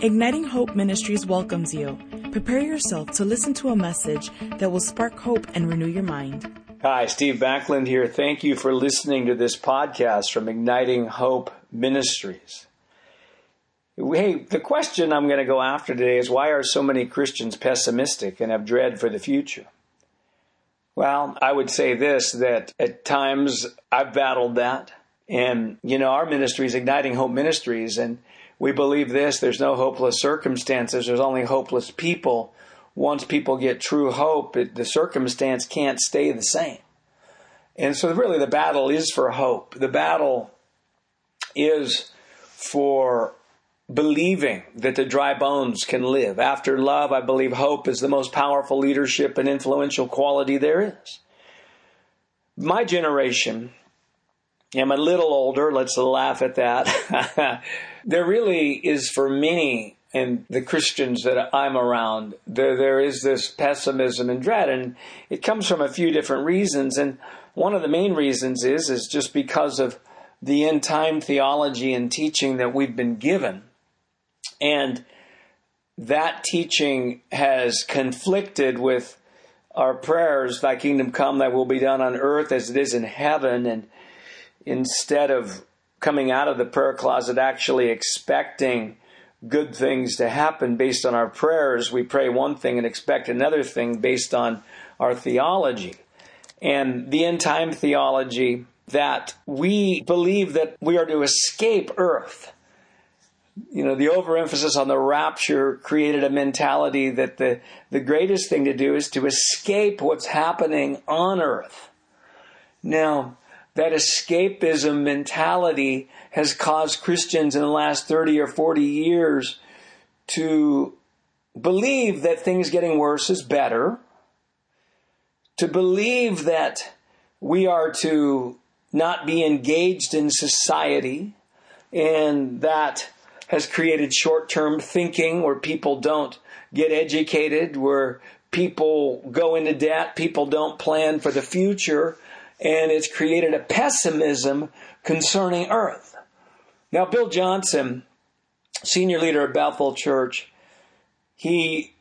Igniting 0.00 0.44
Hope 0.44 0.76
Ministries 0.76 1.26
welcomes 1.26 1.74
you. 1.74 1.98
Prepare 2.30 2.60
yourself 2.60 3.10
to 3.12 3.24
listen 3.24 3.52
to 3.54 3.70
a 3.70 3.76
message 3.76 4.30
that 4.58 4.70
will 4.70 4.78
spark 4.78 5.18
hope 5.18 5.44
and 5.54 5.68
renew 5.68 5.88
your 5.88 6.04
mind. 6.04 6.56
Hi, 6.82 7.06
Steve 7.06 7.40
Backlund 7.40 7.88
here. 7.88 8.06
Thank 8.06 8.44
you 8.44 8.54
for 8.54 8.72
listening 8.72 9.26
to 9.26 9.34
this 9.34 9.56
podcast 9.56 10.30
from 10.30 10.48
Igniting 10.48 11.06
Hope 11.06 11.50
Ministries. 11.72 12.68
Hey, 13.96 14.44
the 14.44 14.60
question 14.60 15.12
I'm 15.12 15.26
going 15.26 15.40
to 15.40 15.44
go 15.44 15.60
after 15.60 15.96
today 15.96 16.18
is 16.18 16.30
why 16.30 16.50
are 16.50 16.62
so 16.62 16.80
many 16.80 17.04
Christians 17.04 17.56
pessimistic 17.56 18.38
and 18.38 18.52
have 18.52 18.64
dread 18.64 19.00
for 19.00 19.08
the 19.08 19.18
future? 19.18 19.66
Well, 20.94 21.36
I 21.42 21.50
would 21.50 21.70
say 21.70 21.96
this 21.96 22.30
that 22.32 22.72
at 22.78 23.04
times 23.04 23.66
I've 23.90 24.12
battled 24.12 24.54
that. 24.54 24.92
And, 25.28 25.78
you 25.82 25.98
know, 25.98 26.10
our 26.10 26.24
ministry 26.24 26.66
is 26.66 26.76
Igniting 26.76 27.14
Hope 27.14 27.32
Ministries, 27.32 27.98
and 27.98 28.18
we 28.58 28.72
believe 28.72 29.10
this 29.10 29.38
there's 29.38 29.60
no 29.60 29.76
hopeless 29.76 30.20
circumstances, 30.20 31.06
there's 31.06 31.20
only 31.20 31.44
hopeless 31.44 31.90
people. 31.90 32.52
Once 32.94 33.24
people 33.24 33.56
get 33.56 33.80
true 33.80 34.10
hope, 34.10 34.56
it, 34.56 34.74
the 34.74 34.84
circumstance 34.84 35.64
can't 35.66 36.00
stay 36.00 36.32
the 36.32 36.42
same. 36.42 36.78
And 37.76 37.96
so, 37.96 38.12
really, 38.12 38.40
the 38.40 38.48
battle 38.48 38.90
is 38.90 39.12
for 39.12 39.30
hope. 39.30 39.76
The 39.76 39.86
battle 39.86 40.50
is 41.54 42.10
for 42.40 43.34
believing 43.92 44.64
that 44.74 44.96
the 44.96 45.04
dry 45.04 45.32
bones 45.38 45.84
can 45.84 46.02
live. 46.02 46.40
After 46.40 46.76
love, 46.78 47.12
I 47.12 47.20
believe 47.20 47.52
hope 47.52 47.86
is 47.86 48.00
the 48.00 48.08
most 48.08 48.32
powerful 48.32 48.78
leadership 48.78 49.38
and 49.38 49.48
influential 49.48 50.08
quality 50.08 50.58
there 50.58 50.80
is. 50.80 51.20
My 52.56 52.84
generation, 52.84 53.72
I'm 54.76 54.90
a 54.90 54.96
little 54.96 55.32
older, 55.32 55.72
let's 55.72 55.96
laugh 55.96 56.42
at 56.42 56.56
that. 56.56 57.62
there 58.04 58.26
really 58.26 58.72
is 58.72 59.08
for 59.10 59.28
many 59.30 59.98
and 60.14 60.46
the 60.48 60.62
Christians 60.62 61.22
that 61.24 61.54
I'm 61.54 61.76
around, 61.76 62.34
there 62.46 62.76
there 62.76 63.00
is 63.00 63.22
this 63.22 63.50
pessimism 63.50 64.30
and 64.30 64.42
dread, 64.42 64.70
and 64.70 64.96
it 65.28 65.42
comes 65.42 65.68
from 65.68 65.82
a 65.82 65.88
few 65.88 66.10
different 66.10 66.46
reasons. 66.46 66.96
And 66.96 67.18
one 67.54 67.74
of 67.74 67.82
the 67.82 67.88
main 67.88 68.14
reasons 68.14 68.64
is 68.64 68.88
is 68.88 69.06
just 69.10 69.34
because 69.34 69.78
of 69.78 69.98
the 70.40 70.66
end 70.66 70.82
time 70.82 71.20
theology 71.20 71.92
and 71.92 72.10
teaching 72.10 72.56
that 72.56 72.74
we've 72.74 72.96
been 72.96 73.16
given, 73.16 73.64
and 74.62 75.04
that 75.98 76.42
teaching 76.44 77.20
has 77.32 77.84
conflicted 77.86 78.78
with 78.78 79.20
our 79.74 79.92
prayers, 79.92 80.62
"Thy 80.62 80.76
kingdom 80.76 81.12
come, 81.12 81.36
Thy 81.36 81.48
will 81.48 81.66
be 81.66 81.80
done 81.80 82.00
on 82.00 82.16
earth 82.16 82.50
as 82.50 82.70
it 82.70 82.78
is 82.78 82.94
in 82.94 83.04
heaven," 83.04 83.66
and 83.66 83.88
instead 84.68 85.30
of 85.30 85.64
coming 85.98 86.30
out 86.30 86.46
of 86.46 86.58
the 86.58 86.64
prayer 86.64 86.94
closet 86.94 87.38
actually 87.38 87.88
expecting 87.88 88.96
good 89.46 89.74
things 89.74 90.16
to 90.16 90.28
happen 90.28 90.76
based 90.76 91.06
on 91.06 91.14
our 91.14 91.28
prayers, 91.28 91.90
we 91.90 92.02
pray 92.02 92.28
one 92.28 92.54
thing 92.54 92.76
and 92.76 92.86
expect 92.86 93.28
another 93.28 93.62
thing 93.62 93.98
based 93.98 94.34
on 94.34 94.62
our 95.00 95.14
theology. 95.14 95.94
And 96.60 97.10
the 97.10 97.24
end 97.24 97.40
time 97.40 97.72
theology 97.72 98.66
that 98.88 99.34
we 99.46 100.02
believe 100.02 100.52
that 100.54 100.76
we 100.80 100.98
are 100.98 101.06
to 101.06 101.22
escape 101.22 101.90
earth. 101.96 102.52
You 103.72 103.84
know, 103.84 103.94
the 103.94 104.08
overemphasis 104.08 104.76
on 104.76 104.88
the 104.88 104.98
rapture 104.98 105.76
created 105.76 106.24
a 106.24 106.30
mentality 106.30 107.10
that 107.10 107.38
the, 107.38 107.60
the 107.90 108.00
greatest 108.00 108.48
thing 108.48 108.64
to 108.66 108.74
do 108.74 108.94
is 108.94 109.08
to 109.10 109.26
escape 109.26 110.00
what's 110.00 110.26
happening 110.26 111.02
on 111.08 111.40
earth. 111.40 111.90
Now, 112.82 113.36
that 113.78 113.92
escapism 113.92 115.04
mentality 115.04 116.08
has 116.32 116.52
caused 116.52 117.00
Christians 117.00 117.54
in 117.54 117.62
the 117.62 117.68
last 117.68 118.08
30 118.08 118.40
or 118.40 118.48
40 118.48 118.82
years 118.82 119.60
to 120.26 120.94
believe 121.58 122.22
that 122.22 122.40
things 122.40 122.70
getting 122.70 122.98
worse 122.98 123.30
is 123.30 123.44
better, 123.44 124.00
to 125.58 125.68
believe 125.68 126.42
that 126.42 126.92
we 127.38 127.68
are 127.68 127.92
to 128.00 128.58
not 128.92 129.28
be 129.28 129.46
engaged 129.46 130.12
in 130.12 130.28
society, 130.28 131.34
and 131.92 132.60
that 132.62 133.10
has 133.46 133.68
created 133.68 134.12
short 134.12 134.48
term 134.48 134.80
thinking 134.80 135.44
where 135.44 135.54
people 135.54 136.00
don't 136.00 136.36
get 136.74 136.90
educated, 136.90 137.76
where 137.76 138.20
people 138.50 139.22
go 139.30 139.54
into 139.54 139.72
debt, 139.72 140.16
people 140.16 140.46
don't 140.46 140.80
plan 140.80 141.20
for 141.20 141.30
the 141.30 141.42
future, 141.42 142.18
and 142.60 142.90
it's 142.90 143.12
created 143.12 143.54
a 143.54 143.60
pessimism 143.60 144.70
concerning 145.04 145.70
earth. 145.70 146.16
Now, 146.90 147.04
Bill 147.04 147.28
Johnson, 147.28 148.04
senior 148.82 149.18
leader 149.18 149.44
of 149.44 149.52
Bethel 149.52 149.94
Church, 149.94 150.52
he 151.36 151.94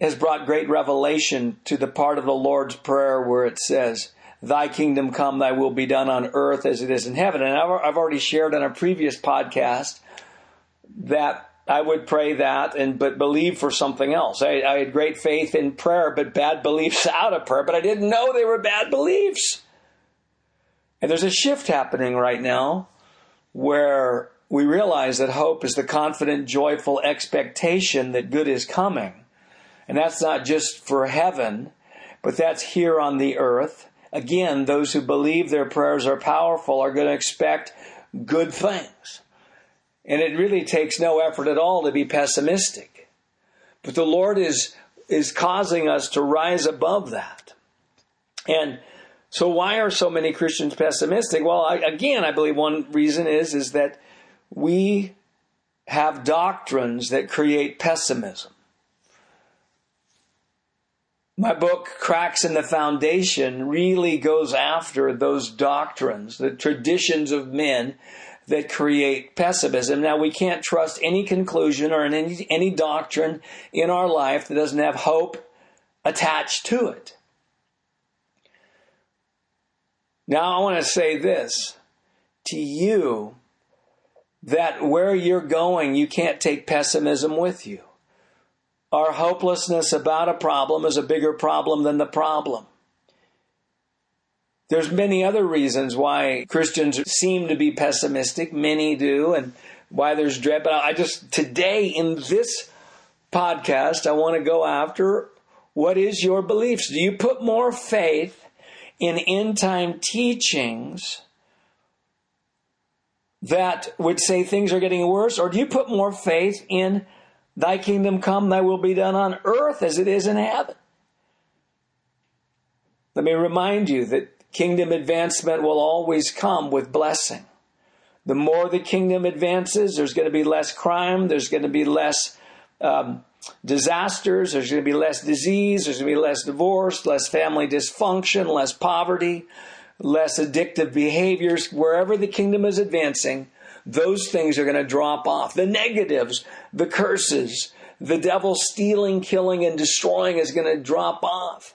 has 0.00 0.14
brought 0.14 0.46
great 0.46 0.68
revelation 0.68 1.58
to 1.64 1.76
the 1.76 1.86
part 1.86 2.18
of 2.18 2.24
the 2.24 2.34
Lord's 2.34 2.76
Prayer 2.76 3.20
where 3.20 3.44
it 3.46 3.58
says, 3.58 4.12
Thy 4.42 4.68
kingdom 4.68 5.12
come, 5.12 5.38
thy 5.38 5.52
will 5.52 5.70
be 5.70 5.86
done 5.86 6.10
on 6.10 6.30
earth 6.34 6.66
as 6.66 6.82
it 6.82 6.90
is 6.90 7.06
in 7.06 7.14
heaven. 7.14 7.42
And 7.42 7.56
I've 7.56 7.96
already 7.96 8.18
shared 8.18 8.54
on 8.54 8.62
a 8.62 8.70
previous 8.70 9.18
podcast 9.18 10.00
that 10.98 11.50
I 11.66 11.80
would 11.80 12.06
pray 12.06 12.34
that 12.34 12.76
and 12.76 12.98
but 12.98 13.18
believe 13.18 13.58
for 13.58 13.70
something 13.70 14.14
else. 14.14 14.42
I, 14.42 14.60
I 14.60 14.78
had 14.78 14.92
great 14.92 15.16
faith 15.16 15.54
in 15.54 15.72
prayer, 15.72 16.12
but 16.14 16.34
bad 16.34 16.62
beliefs 16.62 17.06
out 17.12 17.32
of 17.32 17.46
prayer, 17.46 17.64
but 17.64 17.74
I 17.74 17.80
didn't 17.80 18.08
know 18.08 18.32
they 18.32 18.44
were 18.44 18.58
bad 18.58 18.90
beliefs. 18.90 19.62
And 21.00 21.10
there's 21.10 21.22
a 21.22 21.30
shift 21.30 21.66
happening 21.66 22.16
right 22.16 22.40
now 22.40 22.88
where 23.52 24.30
we 24.48 24.64
realize 24.64 25.18
that 25.18 25.30
hope 25.30 25.64
is 25.64 25.74
the 25.74 25.84
confident, 25.84 26.46
joyful 26.46 27.00
expectation 27.00 28.12
that 28.12 28.30
good 28.30 28.48
is 28.48 28.64
coming. 28.64 29.24
And 29.88 29.96
that's 29.96 30.22
not 30.22 30.44
just 30.44 30.86
for 30.86 31.06
heaven, 31.06 31.72
but 32.22 32.36
that's 32.36 32.62
here 32.62 33.00
on 33.00 33.18
the 33.18 33.38
earth. 33.38 33.88
Again, 34.12 34.64
those 34.64 34.92
who 34.92 35.00
believe 35.00 35.50
their 35.50 35.68
prayers 35.68 36.06
are 36.06 36.16
powerful 36.16 36.80
are 36.80 36.92
going 36.92 37.06
to 37.06 37.12
expect 37.12 37.72
good 38.24 38.52
things. 38.52 39.20
And 40.04 40.20
it 40.22 40.38
really 40.38 40.64
takes 40.64 41.00
no 41.00 41.18
effort 41.18 41.48
at 41.48 41.58
all 41.58 41.82
to 41.82 41.92
be 41.92 42.04
pessimistic. 42.04 43.08
But 43.82 43.94
the 43.94 44.06
Lord 44.06 44.38
is, 44.38 44.74
is 45.08 45.32
causing 45.32 45.88
us 45.88 46.08
to 46.10 46.22
rise 46.22 46.66
above 46.66 47.10
that. 47.10 47.54
And 48.48 48.78
so 49.30 49.48
why 49.48 49.80
are 49.80 49.90
so 49.90 50.08
many 50.08 50.32
Christians 50.32 50.74
pessimistic? 50.74 51.44
Well, 51.44 51.62
I, 51.62 51.76
again, 51.76 52.24
I 52.24 52.32
believe 52.32 52.56
one 52.56 52.90
reason 52.92 53.26
is 53.26 53.54
is 53.54 53.72
that 53.72 53.98
we 54.50 55.14
have 55.88 56.24
doctrines 56.24 57.10
that 57.10 57.28
create 57.28 57.78
pessimism. 57.78 58.52
My 61.38 61.52
book, 61.52 61.90
Cracks 62.00 62.44
in 62.44 62.54
the 62.54 62.62
Foundation, 62.62 63.68
really 63.68 64.16
goes 64.16 64.54
after 64.54 65.12
those 65.12 65.50
doctrines, 65.50 66.38
the 66.38 66.50
traditions 66.50 67.30
of 67.30 67.52
men 67.52 67.96
that 68.48 68.70
create 68.70 69.36
pessimism. 69.36 70.00
Now, 70.00 70.16
we 70.16 70.30
can't 70.30 70.62
trust 70.62 70.98
any 71.02 71.24
conclusion 71.24 71.92
or 71.92 72.04
any, 72.04 72.46
any 72.48 72.70
doctrine 72.70 73.42
in 73.72 73.90
our 73.90 74.08
life 74.08 74.48
that 74.48 74.54
doesn't 74.54 74.78
have 74.78 74.94
hope 74.94 75.52
attached 76.04 76.64
to 76.66 76.88
it. 76.88 77.15
Now, 80.28 80.58
I 80.58 80.60
want 80.60 80.78
to 80.78 80.84
say 80.84 81.16
this 81.18 81.76
to 82.46 82.56
you 82.56 83.36
that 84.42 84.84
where 84.84 85.14
you're 85.14 85.40
going, 85.40 85.94
you 85.94 86.06
can't 86.06 86.40
take 86.40 86.66
pessimism 86.66 87.36
with 87.36 87.66
you. 87.66 87.80
Our 88.92 89.12
hopelessness 89.12 89.92
about 89.92 90.28
a 90.28 90.34
problem 90.34 90.84
is 90.84 90.96
a 90.96 91.02
bigger 91.02 91.32
problem 91.32 91.82
than 91.82 91.98
the 91.98 92.06
problem. 92.06 92.66
There's 94.68 94.90
many 94.90 95.22
other 95.22 95.44
reasons 95.44 95.96
why 95.96 96.44
Christians 96.48 97.00
seem 97.10 97.48
to 97.48 97.54
be 97.54 97.70
pessimistic. 97.70 98.52
Many 98.52 98.96
do, 98.96 99.34
and 99.34 99.52
why 99.90 100.14
there's 100.14 100.38
dread. 100.38 100.64
But 100.64 100.72
I 100.72 100.92
just, 100.92 101.30
today 101.30 101.86
in 101.86 102.16
this 102.16 102.70
podcast, 103.32 104.06
I 104.06 104.12
want 104.12 104.36
to 104.36 104.42
go 104.42 104.64
after 104.64 105.28
what 105.74 105.98
is 105.98 106.24
your 106.24 106.42
beliefs? 106.42 106.88
Do 106.88 106.98
you 106.98 107.12
put 107.12 107.42
more 107.42 107.70
faith 107.70 108.45
in 108.98 109.18
end 109.18 109.58
time 109.58 110.00
teachings 110.00 111.22
that 113.42 113.94
would 113.98 114.20
say 114.20 114.42
things 114.42 114.72
are 114.72 114.80
getting 114.80 115.06
worse? 115.06 115.38
Or 115.38 115.48
do 115.48 115.58
you 115.58 115.66
put 115.66 115.88
more 115.88 116.12
faith 116.12 116.64
in 116.68 117.06
thy 117.56 117.78
kingdom 117.78 118.20
come, 118.20 118.48
thy 118.48 118.60
will 118.60 118.78
be 118.78 118.94
done 118.94 119.14
on 119.14 119.38
earth 119.44 119.82
as 119.82 119.98
it 119.98 120.08
is 120.08 120.26
in 120.26 120.36
heaven? 120.36 120.74
Let 123.14 123.24
me 123.24 123.32
remind 123.32 123.88
you 123.88 124.04
that 124.06 124.52
kingdom 124.52 124.92
advancement 124.92 125.62
will 125.62 125.78
always 125.78 126.30
come 126.30 126.70
with 126.70 126.92
blessing. 126.92 127.46
The 128.26 128.34
more 128.34 128.68
the 128.68 128.80
kingdom 128.80 129.24
advances, 129.24 129.96
there's 129.96 130.12
going 130.12 130.26
to 130.26 130.32
be 130.32 130.44
less 130.44 130.72
crime, 130.72 131.28
there's 131.28 131.48
going 131.48 131.62
to 131.62 131.68
be 131.68 131.84
less 131.84 132.36
um, 132.80 133.24
disasters, 133.64 134.52
there's 134.52 134.70
going 134.70 134.82
to 134.82 134.84
be 134.84 134.96
less 134.96 135.22
disease, 135.22 135.84
there's 135.84 135.98
going 135.98 136.12
to 136.12 136.16
be 136.16 136.22
less 136.22 136.44
divorce, 136.44 137.06
less 137.06 137.28
family 137.28 137.66
dysfunction, 137.66 138.46
less 138.46 138.72
poverty, 138.72 139.46
less 139.98 140.38
addictive 140.38 140.92
behaviors. 140.92 141.72
Wherever 141.72 142.16
the 142.16 142.26
kingdom 142.26 142.64
is 142.64 142.78
advancing, 142.78 143.48
those 143.84 144.28
things 144.28 144.58
are 144.58 144.64
going 144.64 144.76
to 144.76 144.84
drop 144.84 145.26
off. 145.26 145.54
The 145.54 145.66
negatives, 145.66 146.44
the 146.72 146.86
curses, 146.86 147.72
the 148.00 148.18
devil 148.18 148.54
stealing, 148.54 149.20
killing, 149.20 149.64
and 149.64 149.78
destroying 149.78 150.38
is 150.38 150.52
going 150.52 150.66
to 150.66 150.82
drop 150.82 151.22
off. 151.22 151.74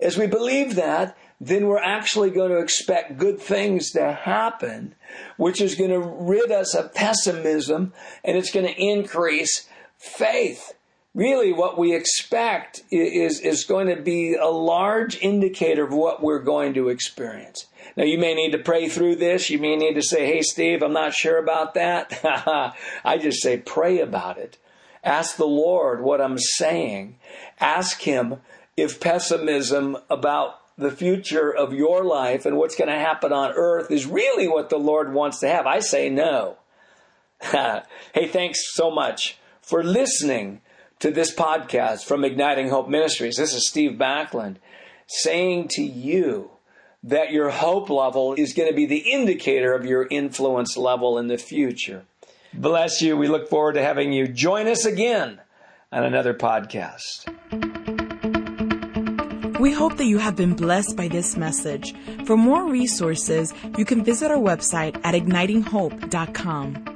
As 0.00 0.16
we 0.16 0.26
believe 0.26 0.74
that, 0.74 1.16
then 1.40 1.66
we're 1.66 1.78
actually 1.78 2.30
going 2.30 2.50
to 2.50 2.58
expect 2.58 3.18
good 3.18 3.40
things 3.40 3.90
to 3.92 4.12
happen, 4.12 4.94
which 5.36 5.60
is 5.60 5.74
going 5.74 5.90
to 5.90 5.98
rid 5.98 6.52
us 6.52 6.74
of 6.74 6.94
pessimism 6.94 7.92
and 8.22 8.36
it's 8.36 8.52
going 8.52 8.66
to 8.66 8.80
increase 8.80 9.68
faith. 9.98 10.74
Really, 11.14 11.52
what 11.52 11.76
we 11.76 11.94
expect 11.94 12.84
is, 12.90 13.40
is 13.40 13.64
going 13.64 13.88
to 13.94 14.00
be 14.00 14.34
a 14.34 14.46
large 14.46 15.18
indicator 15.20 15.84
of 15.84 15.92
what 15.92 16.22
we're 16.22 16.38
going 16.38 16.72
to 16.74 16.88
experience. 16.88 17.66
Now, 17.96 18.04
you 18.04 18.16
may 18.16 18.34
need 18.34 18.52
to 18.52 18.58
pray 18.58 18.88
through 18.88 19.16
this. 19.16 19.50
You 19.50 19.58
may 19.58 19.76
need 19.76 19.94
to 19.94 20.02
say, 20.02 20.26
Hey, 20.26 20.40
Steve, 20.40 20.82
I'm 20.82 20.94
not 20.94 21.12
sure 21.12 21.36
about 21.36 21.74
that. 21.74 22.18
I 23.04 23.18
just 23.18 23.42
say, 23.42 23.58
pray 23.58 24.00
about 24.00 24.38
it. 24.38 24.56
Ask 25.04 25.36
the 25.36 25.46
Lord 25.46 26.00
what 26.00 26.22
I'm 26.22 26.38
saying. 26.38 27.16
Ask 27.60 28.00
Him 28.00 28.36
if 28.76 28.98
pessimism 28.98 29.98
about 30.08 30.60
the 30.78 30.90
future 30.90 31.54
of 31.54 31.74
your 31.74 32.04
life 32.04 32.46
and 32.46 32.56
what's 32.56 32.76
going 32.76 32.88
to 32.88 32.98
happen 32.98 33.32
on 33.32 33.52
earth 33.54 33.90
is 33.90 34.06
really 34.06 34.48
what 34.48 34.70
the 34.70 34.78
Lord 34.78 35.12
wants 35.12 35.40
to 35.40 35.48
have. 35.48 35.66
I 35.66 35.80
say 35.80 36.08
no. 36.08 36.56
hey, 37.42 38.28
thanks 38.28 38.60
so 38.72 38.90
much 38.90 39.36
for 39.60 39.84
listening 39.84 40.62
to 41.02 41.10
this 41.10 41.34
podcast 41.34 42.04
from 42.04 42.24
Igniting 42.24 42.68
Hope 42.68 42.88
Ministries. 42.88 43.34
This 43.34 43.54
is 43.54 43.68
Steve 43.68 43.98
Backlund 43.98 44.58
saying 45.08 45.66
to 45.72 45.82
you 45.82 46.52
that 47.02 47.32
your 47.32 47.50
hope 47.50 47.90
level 47.90 48.34
is 48.34 48.52
going 48.52 48.70
to 48.70 48.76
be 48.76 48.86
the 48.86 49.10
indicator 49.10 49.72
of 49.74 49.84
your 49.84 50.06
influence 50.12 50.76
level 50.76 51.18
in 51.18 51.26
the 51.26 51.38
future. 51.38 52.04
Bless 52.54 53.02
you. 53.02 53.16
We 53.16 53.26
look 53.26 53.50
forward 53.50 53.72
to 53.72 53.82
having 53.82 54.12
you 54.12 54.28
join 54.28 54.68
us 54.68 54.84
again 54.84 55.40
on 55.90 56.04
another 56.04 56.34
podcast. 56.34 57.26
We 59.58 59.72
hope 59.72 59.96
that 59.96 60.06
you 60.06 60.18
have 60.18 60.36
been 60.36 60.54
blessed 60.54 60.96
by 60.96 61.08
this 61.08 61.36
message. 61.36 61.96
For 62.26 62.36
more 62.36 62.70
resources, 62.70 63.52
you 63.76 63.84
can 63.84 64.04
visit 64.04 64.30
our 64.30 64.38
website 64.38 65.00
at 65.02 65.16
ignitinghope.com. 65.16 66.91